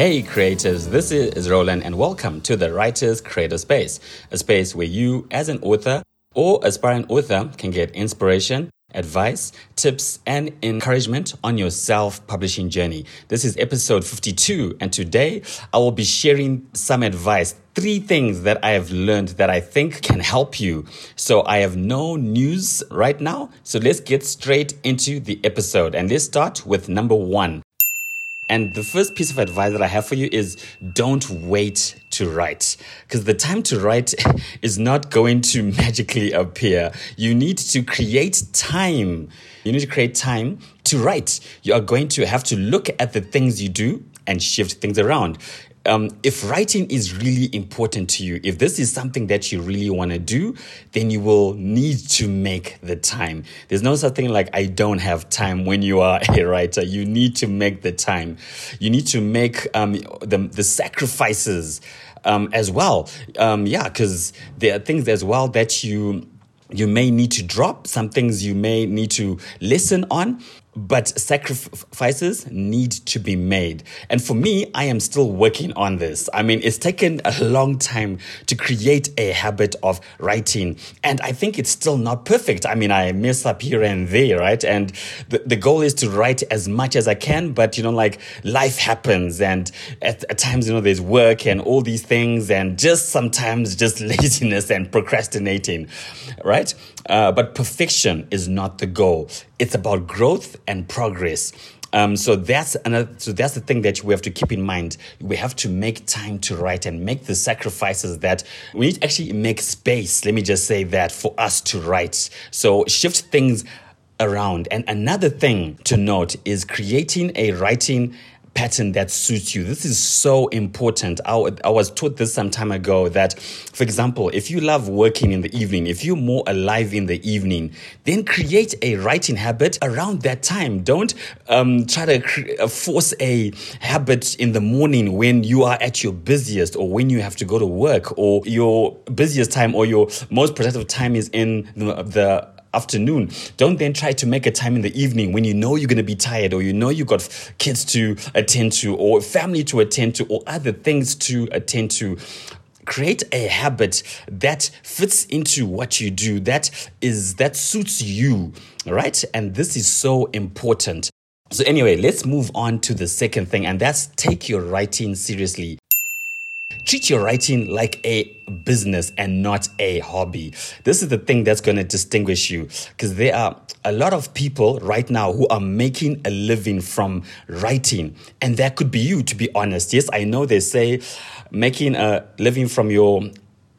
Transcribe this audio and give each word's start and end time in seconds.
Hey 0.00 0.22
creators, 0.22 0.88
this 0.88 1.10
is 1.10 1.50
Roland 1.50 1.82
and 1.82 1.98
welcome 1.98 2.40
to 2.40 2.56
the 2.56 2.72
Writers 2.72 3.20
Creator 3.20 3.58
Space, 3.58 4.00
a 4.30 4.38
space 4.38 4.74
where 4.74 4.86
you 4.86 5.28
as 5.30 5.50
an 5.50 5.58
author 5.60 6.02
or 6.34 6.58
aspiring 6.62 7.04
author 7.10 7.50
can 7.58 7.70
get 7.70 7.90
inspiration, 7.90 8.70
advice, 8.94 9.52
tips, 9.76 10.20
and 10.24 10.56
encouragement 10.62 11.34
on 11.44 11.58
your 11.58 11.68
self-publishing 11.68 12.70
journey. 12.70 13.04
This 13.28 13.44
is 13.44 13.58
episode 13.58 14.02
52 14.02 14.78
and 14.80 14.90
today 14.90 15.42
I 15.70 15.76
will 15.76 15.92
be 15.92 16.04
sharing 16.04 16.66
some 16.72 17.02
advice 17.02 17.54
three 17.74 17.98
things 17.98 18.40
that 18.44 18.58
I 18.64 18.70
have 18.70 18.90
learned 18.90 19.28
that 19.36 19.50
I 19.50 19.60
think 19.60 20.00
can 20.00 20.20
help 20.20 20.58
you. 20.58 20.86
So 21.14 21.44
I 21.44 21.58
have 21.58 21.76
no 21.76 22.16
news 22.16 22.82
right 22.90 23.20
now. 23.20 23.50
So 23.64 23.78
let's 23.78 24.00
get 24.00 24.24
straight 24.24 24.72
into 24.82 25.20
the 25.20 25.38
episode 25.44 25.94
and 25.94 26.08
let's 26.08 26.24
start 26.24 26.64
with 26.64 26.88
number 26.88 27.14
one. 27.14 27.60
And 28.50 28.74
the 28.74 28.82
first 28.82 29.14
piece 29.14 29.30
of 29.30 29.38
advice 29.38 29.70
that 29.70 29.80
I 29.80 29.86
have 29.86 30.06
for 30.06 30.16
you 30.16 30.28
is 30.32 30.56
don't 30.92 31.30
wait 31.30 31.94
to 32.10 32.28
write 32.28 32.76
because 33.06 33.22
the 33.22 33.32
time 33.32 33.62
to 33.62 33.78
write 33.78 34.12
is 34.62 34.76
not 34.76 35.08
going 35.08 35.40
to 35.52 35.62
magically 35.78 36.32
appear. 36.32 36.90
You 37.16 37.32
need 37.32 37.58
to 37.58 37.82
create 37.82 38.42
time. 38.52 39.28
You 39.62 39.70
need 39.70 39.78
to 39.78 39.86
create 39.86 40.16
time 40.16 40.58
to 40.82 40.98
write. 40.98 41.38
You 41.62 41.74
are 41.74 41.80
going 41.80 42.08
to 42.08 42.26
have 42.26 42.42
to 42.44 42.56
look 42.56 42.88
at 42.98 43.12
the 43.12 43.20
things 43.20 43.62
you 43.62 43.68
do 43.68 44.04
and 44.26 44.42
shift 44.42 44.80
things 44.80 44.98
around 44.98 45.38
um, 45.86 46.10
if 46.22 46.48
writing 46.48 46.90
is 46.90 47.16
really 47.16 47.54
important 47.54 48.10
to 48.10 48.24
you, 48.24 48.40
if 48.44 48.58
this 48.58 48.78
is 48.78 48.92
something 48.92 49.28
that 49.28 49.50
you 49.50 49.62
really 49.62 49.88
want 49.88 50.10
to 50.10 50.18
do, 50.18 50.54
then 50.92 51.10
you 51.10 51.20
will 51.20 51.54
need 51.54 51.98
to 52.10 52.28
make 52.28 52.78
the 52.82 52.96
time. 52.96 53.44
There's 53.68 53.82
no 53.82 53.94
such 53.94 54.14
thing 54.14 54.28
like 54.28 54.50
I 54.52 54.66
don't 54.66 54.98
have 54.98 55.30
time 55.30 55.64
when 55.64 55.80
you 55.82 56.00
are 56.00 56.20
a 56.28 56.44
writer. 56.44 56.82
You 56.82 57.06
need 57.06 57.36
to 57.36 57.46
make 57.46 57.82
the 57.82 57.92
time. 57.92 58.36
You 58.78 58.90
need 58.90 59.06
to 59.08 59.20
make 59.20 59.66
um, 59.74 59.94
the, 59.94 60.50
the 60.52 60.64
sacrifices 60.64 61.80
um, 62.24 62.50
as 62.52 62.70
well. 62.70 63.08
Um, 63.38 63.66
yeah, 63.66 63.84
because 63.84 64.34
there 64.58 64.76
are 64.76 64.78
things 64.78 65.08
as 65.08 65.24
well 65.24 65.48
that 65.48 65.82
you 65.82 66.26
you 66.72 66.86
may 66.86 67.10
need 67.10 67.32
to 67.32 67.42
drop, 67.42 67.88
some 67.88 68.08
things 68.08 68.46
you 68.46 68.54
may 68.54 68.86
need 68.86 69.10
to 69.10 69.40
listen 69.60 70.04
on 70.08 70.40
but 70.76 71.08
sacrifices 71.08 72.50
need 72.50 72.92
to 72.92 73.18
be 73.18 73.34
made. 73.36 73.82
And 74.08 74.22
for 74.22 74.34
me, 74.34 74.70
I 74.74 74.84
am 74.84 75.00
still 75.00 75.30
working 75.30 75.72
on 75.72 75.96
this. 75.96 76.28
I 76.32 76.42
mean, 76.42 76.60
it's 76.62 76.78
taken 76.78 77.20
a 77.24 77.44
long 77.44 77.78
time 77.78 78.18
to 78.46 78.54
create 78.54 79.10
a 79.18 79.32
habit 79.32 79.74
of 79.82 80.00
writing. 80.18 80.78
And 81.02 81.20
I 81.22 81.32
think 81.32 81.58
it's 81.58 81.70
still 81.70 81.96
not 81.96 82.24
perfect. 82.24 82.66
I 82.66 82.74
mean, 82.74 82.90
I 82.92 83.12
mess 83.12 83.44
up 83.44 83.62
here 83.62 83.82
and 83.82 84.08
there, 84.08 84.38
right? 84.38 84.62
And 84.64 84.92
the, 85.28 85.42
the 85.44 85.56
goal 85.56 85.80
is 85.82 85.94
to 85.94 86.10
write 86.10 86.42
as 86.44 86.68
much 86.68 86.94
as 86.94 87.08
I 87.08 87.14
can, 87.14 87.52
but 87.52 87.76
you 87.76 87.82
know, 87.82 87.90
like 87.90 88.20
life 88.44 88.78
happens 88.78 89.40
and 89.40 89.70
at, 90.02 90.24
at 90.30 90.38
times, 90.38 90.68
you 90.68 90.74
know, 90.74 90.80
there's 90.80 91.00
work 91.00 91.46
and 91.46 91.60
all 91.60 91.82
these 91.82 92.02
things 92.02 92.50
and 92.50 92.78
just 92.78 93.08
sometimes 93.08 93.74
just 93.74 94.00
laziness 94.00 94.70
and 94.70 94.90
procrastinating, 94.90 95.88
right? 96.44 96.72
Uh, 97.08 97.32
but 97.32 97.54
perfection 97.54 98.28
is 98.30 98.48
not 98.48 98.78
the 98.78 98.86
goal. 98.86 99.28
It's 99.60 99.74
about 99.74 100.06
growth 100.06 100.56
and 100.66 100.88
progress. 100.88 101.52
Um, 101.92 102.16
so 102.16 102.36
that's 102.36 102.76
another. 102.84 103.10
So 103.18 103.32
that's 103.32 103.54
the 103.54 103.60
thing 103.60 103.82
that 103.82 104.02
we 104.02 104.14
have 104.14 104.22
to 104.22 104.30
keep 104.30 104.52
in 104.52 104.62
mind. 104.62 104.96
We 105.20 105.36
have 105.36 105.54
to 105.56 105.68
make 105.68 106.06
time 106.06 106.38
to 106.40 106.56
write 106.56 106.86
and 106.86 107.04
make 107.04 107.24
the 107.24 107.34
sacrifices 107.34 108.20
that 108.20 108.42
we 108.74 108.86
need 108.86 108.94
to 108.96 109.04
actually 109.04 109.32
make 109.32 109.60
space. 109.60 110.24
Let 110.24 110.34
me 110.34 110.42
just 110.42 110.66
say 110.66 110.84
that 110.84 111.12
for 111.12 111.34
us 111.36 111.60
to 111.62 111.80
write. 111.80 112.30
So 112.50 112.84
shift 112.86 113.20
things 113.32 113.64
around. 114.20 114.68
And 114.70 114.84
another 114.88 115.28
thing 115.28 115.78
to 115.84 115.96
note 115.96 116.36
is 116.44 116.64
creating 116.64 117.32
a 117.34 117.52
writing 117.52 118.14
pattern 118.54 118.92
that 118.92 119.10
suits 119.10 119.54
you. 119.54 119.64
This 119.64 119.84
is 119.84 119.98
so 119.98 120.48
important. 120.48 121.20
I, 121.24 121.34
I 121.64 121.70
was 121.70 121.90
taught 121.90 122.16
this 122.16 122.34
some 122.34 122.50
time 122.50 122.72
ago 122.72 123.08
that, 123.08 123.38
for 123.40 123.82
example, 123.82 124.28
if 124.30 124.50
you 124.50 124.60
love 124.60 124.88
working 124.88 125.32
in 125.32 125.40
the 125.40 125.56
evening, 125.56 125.86
if 125.86 126.04
you're 126.04 126.16
more 126.16 126.42
alive 126.46 126.92
in 126.92 127.06
the 127.06 127.26
evening, 127.28 127.72
then 128.04 128.24
create 128.24 128.74
a 128.82 128.96
writing 128.96 129.36
habit 129.36 129.78
around 129.82 130.22
that 130.22 130.42
time. 130.42 130.82
Don't 130.82 131.14
um, 131.48 131.86
try 131.86 132.06
to 132.06 132.20
cre- 132.20 132.50
uh, 132.60 132.68
force 132.68 133.14
a 133.20 133.52
habit 133.80 134.34
in 134.36 134.52
the 134.52 134.60
morning 134.60 135.12
when 135.12 135.44
you 135.44 135.62
are 135.62 135.78
at 135.80 136.02
your 136.02 136.12
busiest 136.12 136.76
or 136.76 136.88
when 136.88 137.08
you 137.10 137.20
have 137.20 137.36
to 137.36 137.44
go 137.44 137.58
to 137.58 137.66
work 137.66 138.18
or 138.18 138.42
your 138.46 138.96
busiest 139.14 139.52
time 139.52 139.74
or 139.74 139.86
your 139.86 140.08
most 140.30 140.54
productive 140.54 140.86
time 140.86 141.14
is 141.14 141.28
in 141.28 141.70
the, 141.76 142.02
the 142.02 142.59
afternoon. 142.74 143.30
Don't 143.56 143.78
then 143.78 143.92
try 143.92 144.12
to 144.12 144.26
make 144.26 144.46
a 144.46 144.50
time 144.50 144.76
in 144.76 144.82
the 144.82 145.00
evening 145.00 145.32
when 145.32 145.44
you 145.44 145.54
know 145.54 145.76
you're 145.76 145.88
going 145.88 145.96
to 145.96 146.02
be 146.02 146.16
tired 146.16 146.52
or 146.52 146.62
you 146.62 146.72
know 146.72 146.88
you've 146.88 147.06
got 147.06 147.28
kids 147.58 147.84
to 147.86 148.16
attend 148.34 148.72
to 148.72 148.96
or 148.96 149.20
family 149.20 149.64
to 149.64 149.80
attend 149.80 150.14
to 150.16 150.26
or 150.26 150.42
other 150.46 150.72
things 150.72 151.14
to 151.16 151.48
attend 151.52 151.90
to. 151.92 152.18
Create 152.86 153.22
a 153.30 153.46
habit 153.46 154.02
that 154.26 154.68
fits 154.82 155.26
into 155.26 155.64
what 155.64 156.00
you 156.00 156.10
do, 156.10 156.40
that 156.40 156.70
is 157.00 157.36
that 157.36 157.54
suits 157.54 158.02
you, 158.02 158.52
right? 158.84 159.22
And 159.32 159.54
this 159.54 159.76
is 159.76 159.86
so 159.86 160.24
important. 160.32 161.08
So, 161.52 161.62
anyway, 161.66 161.96
let's 161.96 162.24
move 162.24 162.50
on 162.54 162.80
to 162.80 162.94
the 162.94 163.06
second 163.06 163.46
thing, 163.46 163.66
and 163.66 163.78
that's 163.78 164.06
take 164.16 164.48
your 164.48 164.62
writing 164.62 165.14
seriously. 165.14 165.78
Treat 166.90 167.08
your 167.08 167.22
writing 167.22 167.68
like 167.68 168.04
a 168.04 168.24
business 168.64 169.12
and 169.16 169.44
not 169.44 169.68
a 169.78 170.00
hobby. 170.00 170.52
This 170.82 171.02
is 171.02 171.08
the 171.08 171.18
thing 171.18 171.44
that's 171.44 171.60
going 171.60 171.76
to 171.76 171.84
distinguish 171.84 172.50
you 172.50 172.68
because 172.88 173.14
there 173.14 173.32
are 173.32 173.56
a 173.84 173.92
lot 173.92 174.12
of 174.12 174.34
people 174.34 174.80
right 174.80 175.08
now 175.08 175.32
who 175.32 175.46
are 175.48 175.60
making 175.60 176.20
a 176.24 176.30
living 176.30 176.80
from 176.80 177.22
writing. 177.46 178.16
And 178.42 178.56
that 178.56 178.74
could 178.74 178.90
be 178.90 178.98
you, 178.98 179.22
to 179.22 179.36
be 179.36 179.48
honest. 179.54 179.92
Yes, 179.92 180.10
I 180.12 180.24
know 180.24 180.46
they 180.46 180.58
say 180.58 181.00
making 181.52 181.94
a 181.94 182.26
living 182.38 182.66
from 182.66 182.90
your 182.90 183.22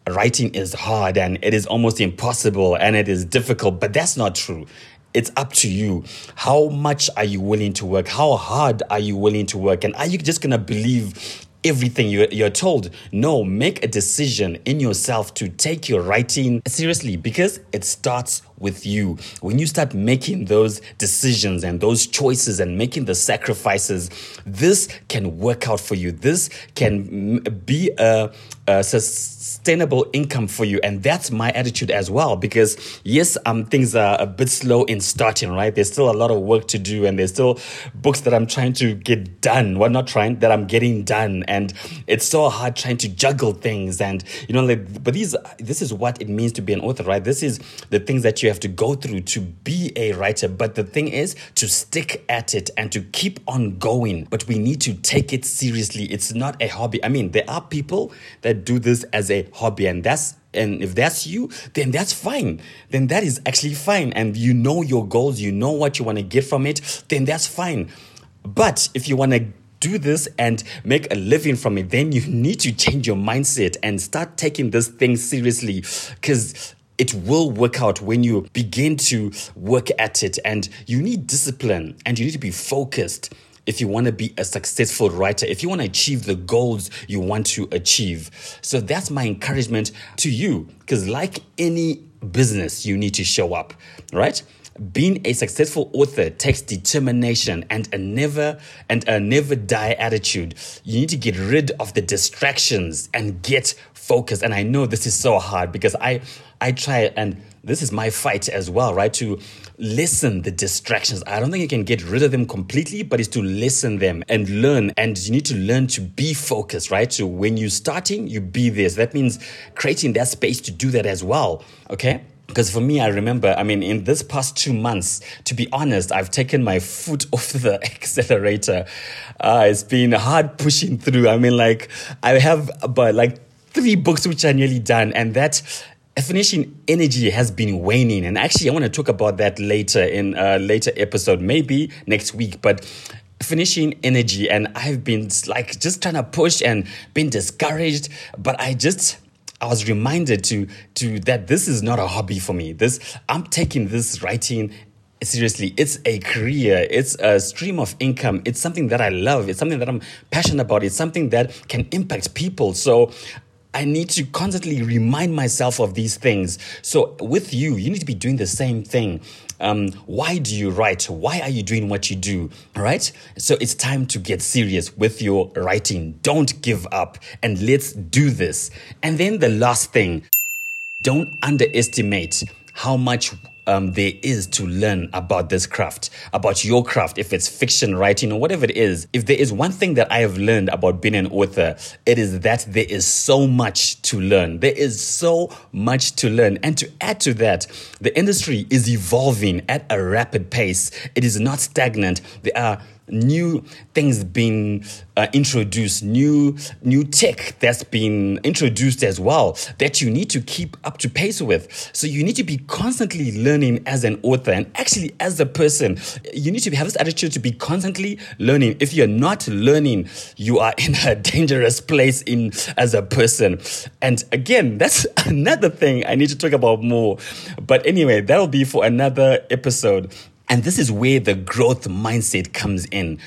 writing 0.09 0.53
is 0.55 0.73
hard 0.73 1.17
and 1.17 1.37
it 1.41 1.53
is 1.53 1.65
almost 1.65 1.99
impossible 1.99 2.75
and 2.75 2.95
it 2.95 3.09
is 3.09 3.25
difficult, 3.25 3.81
but 3.81 3.91
that's 3.91 4.15
not 4.15 4.35
true 4.35 4.65
it's 5.13 5.29
up 5.35 5.51
to 5.51 5.69
you. 5.69 6.05
How 6.35 6.69
much 6.69 7.09
are 7.17 7.25
you 7.25 7.41
willing 7.41 7.73
to 7.73 7.85
work? 7.85 8.07
How 8.07 8.37
hard 8.37 8.81
are 8.89 8.97
you 8.97 9.17
willing 9.17 9.45
to 9.47 9.57
work? 9.57 9.83
And 9.83 9.93
are 9.95 10.07
you 10.07 10.17
just 10.17 10.41
going 10.41 10.51
to 10.51 10.57
believe 10.57 11.45
everything 11.63 12.09
you're, 12.09 12.27
you're 12.31 12.49
told. 12.49 12.89
No, 13.11 13.43
make 13.43 13.83
a 13.83 13.87
decision 13.87 14.57
in 14.65 14.79
yourself 14.79 15.33
to 15.35 15.49
take 15.49 15.89
your 15.89 16.01
writing 16.01 16.61
seriously 16.67 17.17
because 17.17 17.59
it 17.71 17.83
starts 17.83 18.41
with 18.57 18.85
you. 18.85 19.17
When 19.41 19.59
you 19.59 19.65
start 19.65 19.93
making 19.93 20.45
those 20.45 20.81
decisions 20.97 21.63
and 21.63 21.81
those 21.81 22.05
choices 22.05 22.59
and 22.59 22.77
making 22.77 23.05
the 23.05 23.15
sacrifices, 23.15 24.09
this 24.45 24.87
can 25.07 25.39
work 25.39 25.67
out 25.67 25.79
for 25.79 25.95
you. 25.95 26.11
This 26.11 26.49
can 26.75 27.39
be 27.39 27.91
a, 27.97 28.31
a 28.67 28.83
sustainable 28.83 30.05
income 30.13 30.47
for 30.47 30.65
you. 30.65 30.79
And 30.83 31.01
that's 31.01 31.31
my 31.31 31.51
attitude 31.51 31.91
as 31.91 32.11
well. 32.11 32.35
Because 32.35 33.01
yes, 33.03 33.37
um, 33.45 33.65
things 33.65 33.95
are 33.95 34.17
a 34.19 34.25
bit 34.25 34.49
slow 34.49 34.83
in 34.83 35.01
starting, 35.01 35.51
right? 35.51 35.73
There's 35.73 35.91
still 35.91 36.09
a 36.09 36.13
lot 36.13 36.31
of 36.31 36.41
work 36.41 36.67
to 36.69 36.79
do 36.79 37.05
and 37.05 37.17
there's 37.17 37.31
still 37.31 37.59
books 37.95 38.21
that 38.21 38.33
I'm 38.33 38.47
trying 38.47 38.73
to 38.73 38.93
get 38.93 39.41
done. 39.41 39.79
Well, 39.79 39.89
not 39.89 40.07
trying, 40.07 40.39
that 40.39 40.51
I'm 40.51 40.67
getting 40.67 41.03
done. 41.03 41.43
And 41.47 41.73
it's 42.07 42.25
so 42.25 42.49
hard 42.49 42.75
trying 42.75 42.97
to 42.97 43.09
juggle 43.09 43.53
things. 43.53 43.99
And, 43.99 44.23
you 44.47 44.53
know, 44.53 44.63
like, 44.63 45.03
but 45.03 45.13
these, 45.13 45.35
this 45.57 45.81
is 45.81 45.93
what 45.93 46.21
it 46.21 46.29
means 46.29 46.51
to 46.53 46.61
be 46.61 46.73
an 46.73 46.81
author, 46.81 47.03
right? 47.03 47.23
This 47.23 47.43
is 47.43 47.59
the 47.89 47.99
things 47.99 48.23
that 48.23 48.43
you 48.43 48.49
have 48.49 48.59
to 48.61 48.67
go 48.67 48.93
through 48.93 49.21
to 49.21 49.41
be 49.41 49.91
a 49.95 50.13
writer. 50.13 50.47
But 50.47 50.75
the 50.75 50.83
thing 50.83 51.07
is 51.07 51.35
to 51.55 51.67
stick 51.67 52.23
at 52.29 52.53
it 52.53 52.69
and 52.77 52.91
to 52.91 53.01
keep 53.01 53.39
on 53.47 53.77
going. 53.79 54.27
But 54.29 54.47
we 54.47 54.59
need 54.59 54.81
to 54.81 54.93
take 54.93 55.33
it 55.33 55.45
seriously. 55.45 56.05
It's 56.05 56.33
not 56.33 56.61
a 56.61 56.67
hobby. 56.67 57.03
I 57.03 57.09
mean, 57.09 57.31
there 57.31 57.45
are 57.47 57.61
people 57.61 58.11
that 58.41 58.50
Uh, 58.51 58.61
do 58.63 58.79
this 58.79 59.03
as 59.05 59.31
a 59.31 59.47
hobby, 59.53 59.87
and 59.87 60.03
that's 60.03 60.35
and 60.53 60.83
if 60.83 60.95
that's 60.95 61.25
you, 61.25 61.49
then 61.73 61.91
that's 61.91 62.13
fine. 62.13 62.61
Then 62.89 63.07
that 63.07 63.23
is 63.23 63.41
actually 63.45 63.73
fine. 63.73 64.11
And 64.13 64.35
you 64.35 64.53
know 64.53 64.81
your 64.81 65.07
goals, 65.07 65.39
you 65.39 65.51
know 65.51 65.71
what 65.71 65.97
you 65.97 66.05
want 66.05 66.17
to 66.17 66.23
get 66.23 66.43
from 66.43 66.65
it, 66.65 67.03
then 67.07 67.25
that's 67.25 67.47
fine. 67.47 67.89
But 68.43 68.89
if 68.93 69.07
you 69.07 69.15
want 69.15 69.31
to 69.31 69.47
do 69.79 69.97
this 69.97 70.27
and 70.37 70.63
make 70.83 71.11
a 71.11 71.15
living 71.15 71.55
from 71.55 71.77
it, 71.77 71.89
then 71.89 72.11
you 72.11 72.21
need 72.27 72.59
to 72.61 72.71
change 72.71 73.07
your 73.07 73.15
mindset 73.15 73.77
and 73.81 74.01
start 74.01 74.37
taking 74.37 74.71
this 74.71 74.87
thing 74.87 75.15
seriously. 75.15 75.83
Because 76.15 76.75
it 76.97 77.13
will 77.13 77.49
work 77.49 77.81
out 77.81 78.01
when 78.01 78.23
you 78.23 78.45
begin 78.53 78.95
to 78.95 79.31
work 79.55 79.87
at 79.97 80.21
it 80.21 80.37
and 80.45 80.69
you 80.85 81.01
need 81.01 81.27
discipline 81.27 81.97
and 82.05 82.19
you 82.19 82.25
need 82.25 82.31
to 82.31 82.37
be 82.37 82.51
focused 82.51 83.33
if 83.65 83.79
you 83.79 83.87
want 83.87 84.07
to 84.07 84.11
be 84.11 84.33
a 84.37 84.43
successful 84.43 85.09
writer, 85.09 85.45
if 85.45 85.61
you 85.61 85.69
want 85.69 85.81
to 85.81 85.87
achieve 85.87 86.25
the 86.25 86.35
goals 86.35 86.89
you 87.07 87.19
want 87.19 87.45
to 87.47 87.67
achieve. 87.71 88.29
So 88.61 88.79
that's 88.79 89.11
my 89.11 89.25
encouragement 89.25 89.91
to 90.17 90.29
you. 90.29 90.67
Because, 90.79 91.07
like 91.07 91.39
any 91.57 92.03
business, 92.31 92.85
you 92.85 92.97
need 92.97 93.13
to 93.15 93.23
show 93.23 93.53
up, 93.53 93.73
right? 94.13 94.41
Being 94.93 95.21
a 95.25 95.33
successful 95.33 95.91
author 95.93 96.29
takes 96.29 96.61
determination 96.61 97.65
and 97.69 97.93
a 97.93 97.97
never 97.97 98.59
and 98.89 99.07
a 99.07 99.19
never 99.19 99.55
die 99.55 99.91
attitude. 99.93 100.55
You 100.83 101.01
need 101.01 101.09
to 101.09 101.17
get 101.17 101.37
rid 101.37 101.71
of 101.79 101.93
the 101.93 102.01
distractions 102.01 103.09
and 103.13 103.41
get 103.43 103.75
focused. 103.93 104.41
And 104.41 104.53
I 104.53 104.63
know 104.63 104.85
this 104.85 105.05
is 105.05 105.13
so 105.13 105.39
hard 105.39 105.71
because 105.71 105.95
I 106.01 106.21
I 106.61 106.71
try 106.71 107.11
and 107.15 107.41
this 107.63 107.81
is 107.81 107.91
my 107.91 108.09
fight 108.09 108.49
as 108.49 108.69
well, 108.69 108.93
right? 108.93 109.13
To 109.15 109.39
listen 109.81 110.43
the 110.43 110.51
distractions. 110.51 111.23
I 111.25 111.39
don't 111.39 111.51
think 111.51 111.61
you 111.61 111.67
can 111.67 111.83
get 111.83 112.03
rid 112.03 112.21
of 112.21 112.31
them 112.31 112.45
completely, 112.45 113.01
but 113.01 113.19
it's 113.19 113.27
to 113.29 113.41
listen 113.41 113.97
them 113.97 114.23
and 114.29 114.47
learn. 114.61 114.91
And 114.95 115.17
you 115.17 115.31
need 115.31 115.45
to 115.45 115.55
learn 115.55 115.87
to 115.87 116.01
be 116.01 116.33
focused, 116.33 116.91
right? 116.91 117.11
So 117.11 117.25
when 117.25 117.57
you're 117.57 117.69
starting, 117.69 118.27
you 118.27 118.39
be 118.39 118.69
this. 118.69 118.95
That 118.95 119.13
means 119.13 119.39
creating 119.75 120.13
that 120.13 120.27
space 120.27 120.61
to 120.61 120.71
do 120.71 120.91
that 120.91 121.05
as 121.05 121.23
well. 121.23 121.63
Okay. 121.89 122.23
Because 122.45 122.69
for 122.69 122.81
me, 122.81 122.99
I 122.99 123.07
remember, 123.07 123.55
I 123.57 123.63
mean, 123.63 123.81
in 123.81 124.03
this 124.03 124.21
past 124.21 124.57
two 124.57 124.73
months, 124.73 125.21
to 125.45 125.53
be 125.53 125.67
honest, 125.71 126.11
I've 126.11 126.29
taken 126.29 126.63
my 126.63 126.79
foot 126.79 127.25
off 127.31 127.53
the 127.53 127.81
accelerator. 127.83 128.85
Uh, 129.39 129.67
it's 129.67 129.83
been 129.83 130.11
hard 130.11 130.57
pushing 130.57 130.97
through. 130.97 131.27
I 131.27 131.37
mean, 131.37 131.57
like, 131.57 131.89
I 132.21 132.37
have 132.39 132.69
about 132.83 133.15
like 133.15 133.39
three 133.69 133.95
books 133.95 134.27
which 134.27 134.43
are 134.45 134.53
nearly 134.53 134.79
done, 134.79 135.13
and 135.13 135.33
that 135.33 135.61
finishing 136.19 136.77
energy 136.87 137.29
has 137.29 137.51
been 137.51 137.79
waning. 137.79 138.25
And 138.25 138.37
actually, 138.37 138.69
I 138.69 138.73
want 138.73 138.83
to 138.83 138.89
talk 138.89 139.07
about 139.07 139.37
that 139.37 139.59
later 139.59 140.03
in 140.03 140.35
a 140.37 140.59
later 140.59 140.91
episode, 140.97 141.41
maybe 141.41 141.91
next 142.05 142.33
week. 142.33 142.61
But 142.61 142.85
finishing 143.41 143.95
energy, 144.03 144.49
and 144.49 144.67
I've 144.75 145.03
been 145.03 145.29
like 145.47 145.79
just 145.79 146.01
trying 146.01 146.15
to 146.15 146.23
push 146.23 146.61
and 146.61 146.87
been 147.13 147.29
discouraged, 147.29 148.09
but 148.37 148.59
I 148.59 148.73
just 148.73 149.17
I 149.61 149.67
was 149.67 149.87
reminded 149.87 150.43
to 150.45 150.67
to 150.95 151.19
that 151.21 151.47
this 151.47 151.67
is 151.67 151.81
not 151.83 151.99
a 151.99 152.07
hobby 152.07 152.39
for 152.39 152.53
me. 152.53 152.73
This 152.73 152.99
I'm 153.29 153.43
taking 153.43 153.87
this 153.87 154.21
writing 154.21 154.73
seriously. 155.23 155.73
It's 155.77 155.99
a 156.05 156.19
career. 156.19 156.87
It's 156.89 157.15
a 157.19 157.39
stream 157.39 157.79
of 157.79 157.95
income. 157.99 158.41
It's 158.45 158.59
something 158.59 158.87
that 158.87 159.01
I 159.01 159.09
love. 159.09 159.49
It's 159.49 159.59
something 159.59 159.79
that 159.79 159.87
I'm 159.87 160.01
passionate 160.31 160.63
about. 160.63 160.83
It's 160.83 160.95
something 160.95 161.29
that 161.29 161.67
can 161.67 161.87
impact 161.91 162.33
people. 162.33 162.73
So 162.73 163.11
I 163.73 163.85
need 163.85 164.09
to 164.11 164.25
constantly 164.25 164.81
remind 164.81 165.33
myself 165.33 165.79
of 165.79 165.93
these 165.93 166.17
things. 166.17 166.59
So, 166.81 167.15
with 167.21 167.53
you, 167.53 167.75
you 167.75 167.89
need 167.89 167.99
to 167.99 168.05
be 168.05 168.13
doing 168.13 168.35
the 168.35 168.47
same 168.47 168.83
thing. 168.83 169.21
Um, 169.61 169.89
why 170.07 170.39
do 170.39 170.55
you 170.55 170.71
write? 170.71 171.09
Why 171.09 171.39
are 171.39 171.49
you 171.49 171.63
doing 171.63 171.87
what 171.87 172.09
you 172.09 172.17
do? 172.17 172.49
All 172.75 172.83
right. 172.83 173.09
So, 173.37 173.55
it's 173.61 173.73
time 173.73 174.07
to 174.07 174.19
get 174.19 174.41
serious 174.41 174.95
with 174.97 175.21
your 175.21 175.51
writing. 175.55 176.19
Don't 176.21 176.61
give 176.61 176.85
up 176.91 177.17
and 177.41 177.61
let's 177.61 177.93
do 177.93 178.29
this. 178.29 178.71
And 179.01 179.17
then 179.17 179.39
the 179.39 179.49
last 179.49 179.93
thing 179.93 180.23
don't 181.01 181.33
underestimate 181.41 182.43
how 182.73 182.97
much 182.97 183.31
um, 183.67 183.93
there 183.93 184.11
is 184.23 184.47
to 184.47 184.65
learn 184.65 185.09
about 185.13 185.49
this 185.49 185.65
craft, 185.65 186.09
about 186.33 186.63
your 186.63 186.83
craft, 186.83 187.17
if 187.17 187.33
it's 187.33 187.47
fiction 187.47 187.95
writing 187.95 188.31
or 188.31 188.39
whatever 188.39 188.65
it 188.65 188.77
is. 188.77 189.07
If 189.13 189.25
there 189.25 189.37
is 189.37 189.53
one 189.53 189.71
thing 189.71 189.95
that 189.95 190.11
I 190.11 190.19
have 190.19 190.37
learned 190.37 190.69
about 190.69 191.01
being 191.01 191.15
an 191.15 191.27
author, 191.27 191.75
it 192.05 192.17
is 192.17 192.41
that 192.41 192.65
there 192.67 192.85
is 192.87 193.05
so 193.05 193.47
much 193.47 194.01
to 194.03 194.19
learn. 194.19 194.59
There 194.59 194.73
is 194.73 194.99
so 194.99 195.55
much 195.71 196.13
to 196.17 196.29
learn. 196.29 196.57
And 196.63 196.77
to 196.77 196.91
add 197.01 197.19
to 197.21 197.33
that, 197.35 197.67
the 197.99 198.17
industry 198.17 198.67
is 198.69 198.89
evolving 198.89 199.61
at 199.69 199.85
a 199.89 200.01
rapid 200.01 200.49
pace. 200.49 200.91
It 201.15 201.23
is 201.23 201.39
not 201.39 201.59
stagnant. 201.59 202.21
There 202.43 202.57
are 202.57 202.81
new 203.07 203.63
things 203.93 204.23
being 204.23 204.85
uh, 205.17 205.27
introduced, 205.33 206.03
new 206.03 206.57
new 206.81 207.03
tech 207.03 207.55
that's 207.59 207.83
been 207.83 208.39
introduced 208.43 209.03
as 209.03 209.19
well 209.19 209.57
that 209.79 210.01
you 210.01 210.09
need 210.09 210.29
to 210.29 210.41
keep 210.41 210.77
up 210.85 210.97
to 210.99 211.09
pace 211.09 211.41
with. 211.41 211.91
So 211.93 212.07
you 212.07 212.23
need 212.23 212.35
to 212.37 212.43
be 212.43 212.57
constantly 212.57 213.37
learning 213.37 213.83
as 213.85 214.03
an 214.03 214.19
author 214.23 214.51
and 214.51 214.71
actually 214.75 215.13
as 215.19 215.39
a 215.39 215.45
person. 215.45 215.99
You 216.33 216.51
need 216.51 216.63
to 216.63 216.75
have 216.75 216.87
this 216.87 216.97
attitude 216.99 217.33
to 217.33 217.39
be 217.39 217.51
constantly 217.51 218.19
learning. 218.39 218.77
If 218.79 218.93
you're 218.93 219.07
not 219.07 219.47
learning, 219.47 220.09
you 220.37 220.59
are 220.59 220.73
in 220.77 220.95
a 221.05 221.15
dangerous 221.31 221.81
place 221.81 222.21
in 222.23 222.51
as 222.77 222.93
a 222.93 223.01
person. 223.01 223.59
And 224.01 224.23
again, 224.31 224.77
that's 224.77 225.05
another 225.25 225.69
thing 225.69 226.05
I 226.07 226.15
need 226.15 226.29
to 226.29 226.37
talk 226.37 226.53
about 226.53 226.81
more. 226.81 227.17
But 227.61 227.85
anyway, 227.85 228.21
that'll 228.21 228.47
be 228.47 228.63
for 228.63 228.85
another 228.85 229.45
episode. 229.49 230.13
And 230.51 230.65
this 230.65 230.77
is 230.77 230.91
where 230.91 231.21
the 231.21 231.33
growth 231.33 231.87
mindset 231.87 232.51
comes 232.51 232.83
in, 232.87 233.19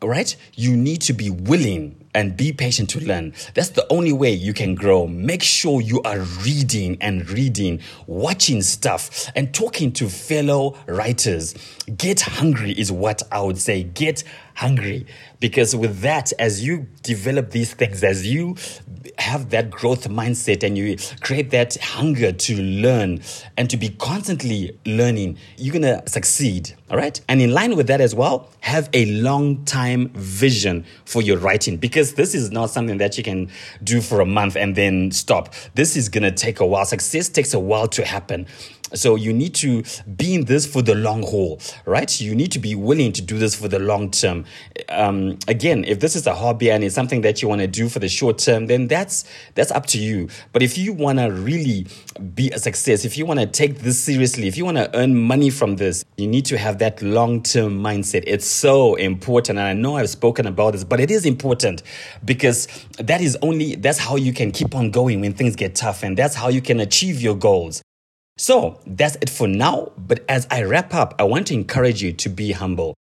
right? 0.00 0.36
You 0.54 0.76
need 0.76 1.00
to 1.02 1.12
be 1.12 1.28
willing 1.28 2.06
and 2.14 2.36
be 2.36 2.52
patient 2.52 2.88
to 2.90 3.00
learn. 3.00 3.34
That's 3.54 3.70
the 3.70 3.84
only 3.92 4.12
way 4.12 4.30
you 4.30 4.54
can 4.54 4.76
grow. 4.76 5.08
Make 5.08 5.42
sure 5.42 5.80
you 5.80 6.00
are 6.02 6.20
reading 6.20 6.96
and 7.00 7.28
reading, 7.30 7.80
watching 8.06 8.62
stuff, 8.62 9.28
and 9.34 9.52
talking 9.52 9.90
to 9.94 10.08
fellow 10.08 10.76
writers. 10.86 11.54
Get 11.96 12.20
hungry 12.20 12.70
is 12.70 12.92
what 12.92 13.24
I 13.32 13.40
would 13.40 13.58
say. 13.58 13.82
Get 13.82 14.22
hungry. 14.58 15.06
Because 15.38 15.76
with 15.76 16.00
that, 16.00 16.32
as 16.40 16.64
you 16.64 16.88
develop 17.02 17.52
these 17.52 17.74
things, 17.74 18.02
as 18.02 18.26
you 18.26 18.56
have 19.18 19.50
that 19.50 19.70
growth 19.70 20.08
mindset 20.08 20.64
and 20.64 20.76
you 20.76 20.96
create 21.20 21.50
that 21.50 21.76
hunger 21.76 22.32
to 22.32 22.60
learn 22.60 23.20
and 23.56 23.70
to 23.70 23.76
be 23.76 23.90
constantly 23.90 24.76
learning, 24.84 25.38
you're 25.56 25.72
going 25.72 25.82
to 25.82 26.02
succeed. 26.10 26.74
All 26.90 26.96
right. 26.96 27.20
And 27.28 27.40
in 27.40 27.52
line 27.52 27.76
with 27.76 27.86
that 27.86 28.00
as 28.00 28.16
well, 28.16 28.48
have 28.60 28.90
a 28.92 29.06
long 29.06 29.64
time 29.64 30.08
vision 30.14 30.84
for 31.04 31.22
your 31.22 31.38
writing 31.38 31.76
because 31.76 32.14
this 32.14 32.34
is 32.34 32.50
not 32.50 32.70
something 32.70 32.98
that 32.98 33.16
you 33.16 33.22
can 33.22 33.50
do 33.84 34.00
for 34.00 34.20
a 34.20 34.26
month 34.26 34.56
and 34.56 34.74
then 34.74 35.12
stop. 35.12 35.54
This 35.74 35.96
is 35.96 36.08
going 36.08 36.24
to 36.24 36.32
take 36.32 36.58
a 36.58 36.66
while. 36.66 36.84
Success 36.84 37.28
takes 37.28 37.54
a 37.54 37.60
while 37.60 37.86
to 37.88 38.04
happen. 38.04 38.46
So 38.94 39.16
you 39.16 39.32
need 39.32 39.54
to 39.56 39.82
be 40.16 40.34
in 40.34 40.44
this 40.44 40.66
for 40.66 40.82
the 40.82 40.94
long 40.94 41.22
haul, 41.22 41.60
right? 41.84 42.20
You 42.20 42.34
need 42.34 42.52
to 42.52 42.58
be 42.58 42.74
willing 42.74 43.12
to 43.12 43.22
do 43.22 43.38
this 43.38 43.54
for 43.54 43.68
the 43.68 43.78
long 43.78 44.10
term. 44.10 44.44
Um, 44.88 45.38
again, 45.46 45.84
if 45.84 46.00
this 46.00 46.16
is 46.16 46.26
a 46.26 46.34
hobby 46.34 46.70
and 46.70 46.82
it's 46.82 46.94
something 46.94 47.20
that 47.22 47.42
you 47.42 47.48
want 47.48 47.60
to 47.60 47.66
do 47.66 47.88
for 47.88 47.98
the 47.98 48.08
short 48.08 48.38
term, 48.38 48.66
then 48.66 48.88
that's 48.88 49.24
that's 49.54 49.70
up 49.70 49.86
to 49.86 49.98
you. 49.98 50.28
But 50.52 50.62
if 50.62 50.78
you 50.78 50.92
want 50.92 51.18
to 51.18 51.26
really 51.26 51.86
be 52.34 52.50
a 52.50 52.58
success, 52.58 53.04
if 53.04 53.18
you 53.18 53.26
want 53.26 53.40
to 53.40 53.46
take 53.46 53.80
this 53.80 53.98
seriously, 53.98 54.48
if 54.48 54.56
you 54.56 54.64
want 54.64 54.78
to 54.78 54.96
earn 54.96 55.14
money 55.14 55.50
from 55.50 55.76
this, 55.76 56.04
you 56.16 56.26
need 56.26 56.46
to 56.46 56.58
have 56.58 56.78
that 56.78 57.02
long 57.02 57.42
term 57.42 57.82
mindset. 57.82 58.24
It's 58.26 58.46
so 58.46 58.94
important, 58.94 59.58
and 59.58 59.68
I 59.68 59.74
know 59.74 59.96
I've 59.96 60.10
spoken 60.10 60.46
about 60.46 60.72
this, 60.72 60.84
but 60.84 61.00
it 61.00 61.10
is 61.10 61.26
important 61.26 61.82
because 62.24 62.68
that 62.98 63.20
is 63.20 63.36
only 63.42 63.76
that's 63.76 63.98
how 63.98 64.16
you 64.16 64.32
can 64.32 64.50
keep 64.50 64.74
on 64.74 64.90
going 64.90 65.20
when 65.20 65.34
things 65.34 65.56
get 65.56 65.74
tough, 65.74 66.02
and 66.02 66.16
that's 66.16 66.34
how 66.34 66.48
you 66.48 66.62
can 66.62 66.80
achieve 66.80 67.20
your 67.20 67.34
goals. 67.34 67.82
So 68.38 68.80
that's 68.86 69.16
it 69.16 69.28
for 69.28 69.48
now. 69.48 69.92
But 69.98 70.24
as 70.28 70.46
I 70.50 70.62
wrap 70.62 70.94
up, 70.94 71.14
I 71.18 71.24
want 71.24 71.48
to 71.48 71.54
encourage 71.54 72.02
you 72.02 72.12
to 72.14 72.28
be 72.28 72.52
humble. 72.52 72.94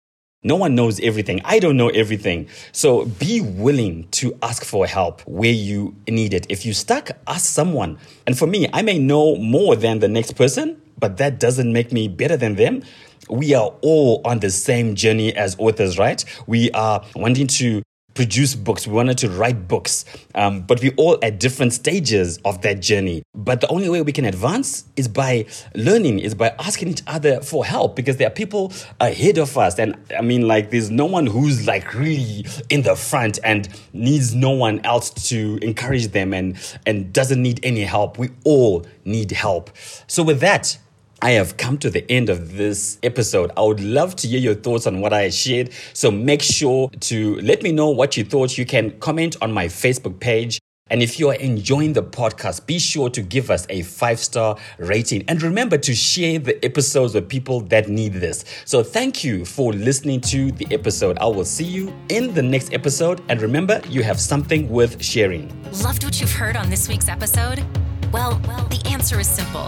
No 0.44 0.56
one 0.56 0.76
knows 0.76 1.00
everything. 1.00 1.42
I 1.46 1.60
don't 1.60 1.78
know 1.78 1.90
everything. 1.90 2.48
So 2.72 3.06
be 3.06 3.42
willing 3.42 4.08
to 4.12 4.38
ask 4.42 4.64
for 4.64 4.88
help 4.88 5.22
where 5.22 5.52
you 5.52 5.96
need 6.08 6.34
it. 6.34 6.48
If 6.50 6.66
you're 6.66 6.74
stuck, 6.74 7.12
ask 7.28 7.46
someone. 7.46 7.98
And 8.26 8.38
for 8.38 8.48
me, 8.48 8.68
I 8.74 8.82
may 8.82 8.98
know 8.98 9.36
more 9.36 9.76
than 9.76 10.00
the 10.00 10.08
next 10.08 10.36
person, 10.36 10.82
but 11.00 11.18
that 11.18 11.40
doesn't 11.40 11.72
make 11.72 11.92
me 11.92 12.08
better 12.08 12.38
than 12.38 12.56
them. 12.56 12.84
We 13.30 13.54
are 13.54 13.74
all 13.82 14.22
on 14.26 14.40
the 14.40 14.50
same 14.50 14.96
journey 14.96 15.36
as 15.36 15.56
authors, 15.60 16.00
right? 16.00 16.24
We 16.48 16.72
are 16.72 17.04
wanting 17.16 17.48
to 17.48 17.84
produce 18.18 18.56
books, 18.56 18.88
we 18.88 18.94
wanted 18.94 19.20
to 19.20 19.30
write 19.30 19.68
books, 19.68 20.04
um, 20.34 20.62
but 20.62 20.82
we're 20.82 20.96
all 20.98 21.20
at 21.22 21.40
different 21.40 21.72
stages 21.72 22.40
of 22.44 22.64
that 22.64 22.82
journey. 22.82 23.22
But 23.36 23.62
the 23.62 23.68
only 23.68 23.90
way 23.90 24.02
we 24.02 24.12
can 24.12 24.26
advance 24.26 24.86
is 24.96 25.08
by 25.08 25.46
learning, 25.76 26.20
is 26.20 26.34
by 26.34 26.56
asking 26.58 26.88
each 26.88 27.04
other 27.06 27.42
for 27.42 27.64
help 27.64 27.96
because 27.96 28.18
there 28.18 28.28
are 28.28 28.32
people 28.32 28.74
ahead 29.00 29.38
of 29.38 29.56
us. 29.56 29.78
And 29.78 29.96
I 30.18 30.22
mean, 30.22 30.48
like, 30.48 30.72
there's 30.72 30.90
no 30.90 31.06
one 31.06 31.28
who's 31.28 31.68
like 31.68 31.94
really 31.94 32.48
in 32.70 32.82
the 32.82 32.96
front 32.96 33.38
and 33.44 33.70
needs 33.94 34.34
no 34.34 34.50
one 34.50 34.84
else 34.84 35.12
to 35.30 35.60
encourage 35.62 36.08
them 36.08 36.34
and, 36.34 36.58
and 36.88 37.14
doesn't 37.14 37.42
need 37.42 37.60
any 37.62 37.82
help. 37.82 38.18
We 38.18 38.30
all 38.46 38.84
need 39.06 39.30
help. 39.30 39.70
So, 40.08 40.24
with 40.24 40.40
that, 40.40 40.76
I 41.20 41.32
have 41.32 41.58
come 41.58 41.80
to 41.80 41.90
the 41.90 42.10
end 42.12 42.30
of 42.30 42.58
this 42.58 43.00
episode. 43.02 43.52
I 43.58 43.62
would 43.62 43.80
love 43.80 44.16
to 44.18 44.28
hear 44.28 44.40
your 44.40 44.54
thoughts 44.54 44.86
on 44.86 45.02
what 45.02 45.14
I 45.14 45.30
shared. 45.32 45.72
So 45.94 46.12
make 46.12 46.44
sure 46.44 46.90
to 46.90 47.36
let 47.38 47.64
me 47.64 47.72
know 47.72 47.90
what 47.90 48.18
you 48.18 48.24
thought. 48.24 48.56
You 48.56 48.68
can 48.68 48.92
comment 49.00 49.36
on 49.42 49.52
my 49.52 49.66
Facebook 49.66 50.20
page. 50.20 50.60
And 50.92 51.02
if 51.02 51.20
you 51.20 51.30
are 51.30 51.36
enjoying 51.36 51.94
the 51.94 52.04
podcast, 52.04 52.68
be 52.68 52.78
sure 52.78 53.10
to 53.10 53.22
give 53.24 53.50
us 53.50 53.66
a 53.70 53.82
five 53.82 54.20
star 54.20 54.58
rating. 54.78 55.24
And 55.28 55.42
remember 55.42 55.78
to 55.80 55.96
share 55.96 56.38
the 56.38 56.64
episodes 56.64 57.16
with 57.16 57.28
people 57.28 57.62
that 57.62 57.90
need 57.90 58.14
this. 58.14 58.46
So 58.66 58.84
thank 58.84 59.24
you 59.24 59.44
for 59.44 59.74
listening 59.74 60.22
to 60.22 60.52
the 60.52 60.68
episode. 60.70 61.18
I 61.18 61.26
will 61.26 61.46
see 61.46 61.66
you 61.66 61.94
in 62.10 62.36
the 62.36 62.44
next 62.44 62.74
episode. 62.74 63.24
And 63.28 63.42
remember, 63.42 63.82
you 63.90 64.04
have 64.04 64.20
something 64.20 64.70
worth 64.70 65.04
sharing. 65.04 65.52
Loved 65.84 66.04
what 66.04 66.22
you've 66.22 66.32
heard 66.32 66.56
on 66.56 66.70
this 66.70 66.88
week's 66.88 67.10
episode? 67.10 67.66
Well, 68.14 68.40
well, 68.48 68.66
the 68.68 68.82
answer 68.86 69.20
is 69.20 69.28
simple. 69.28 69.68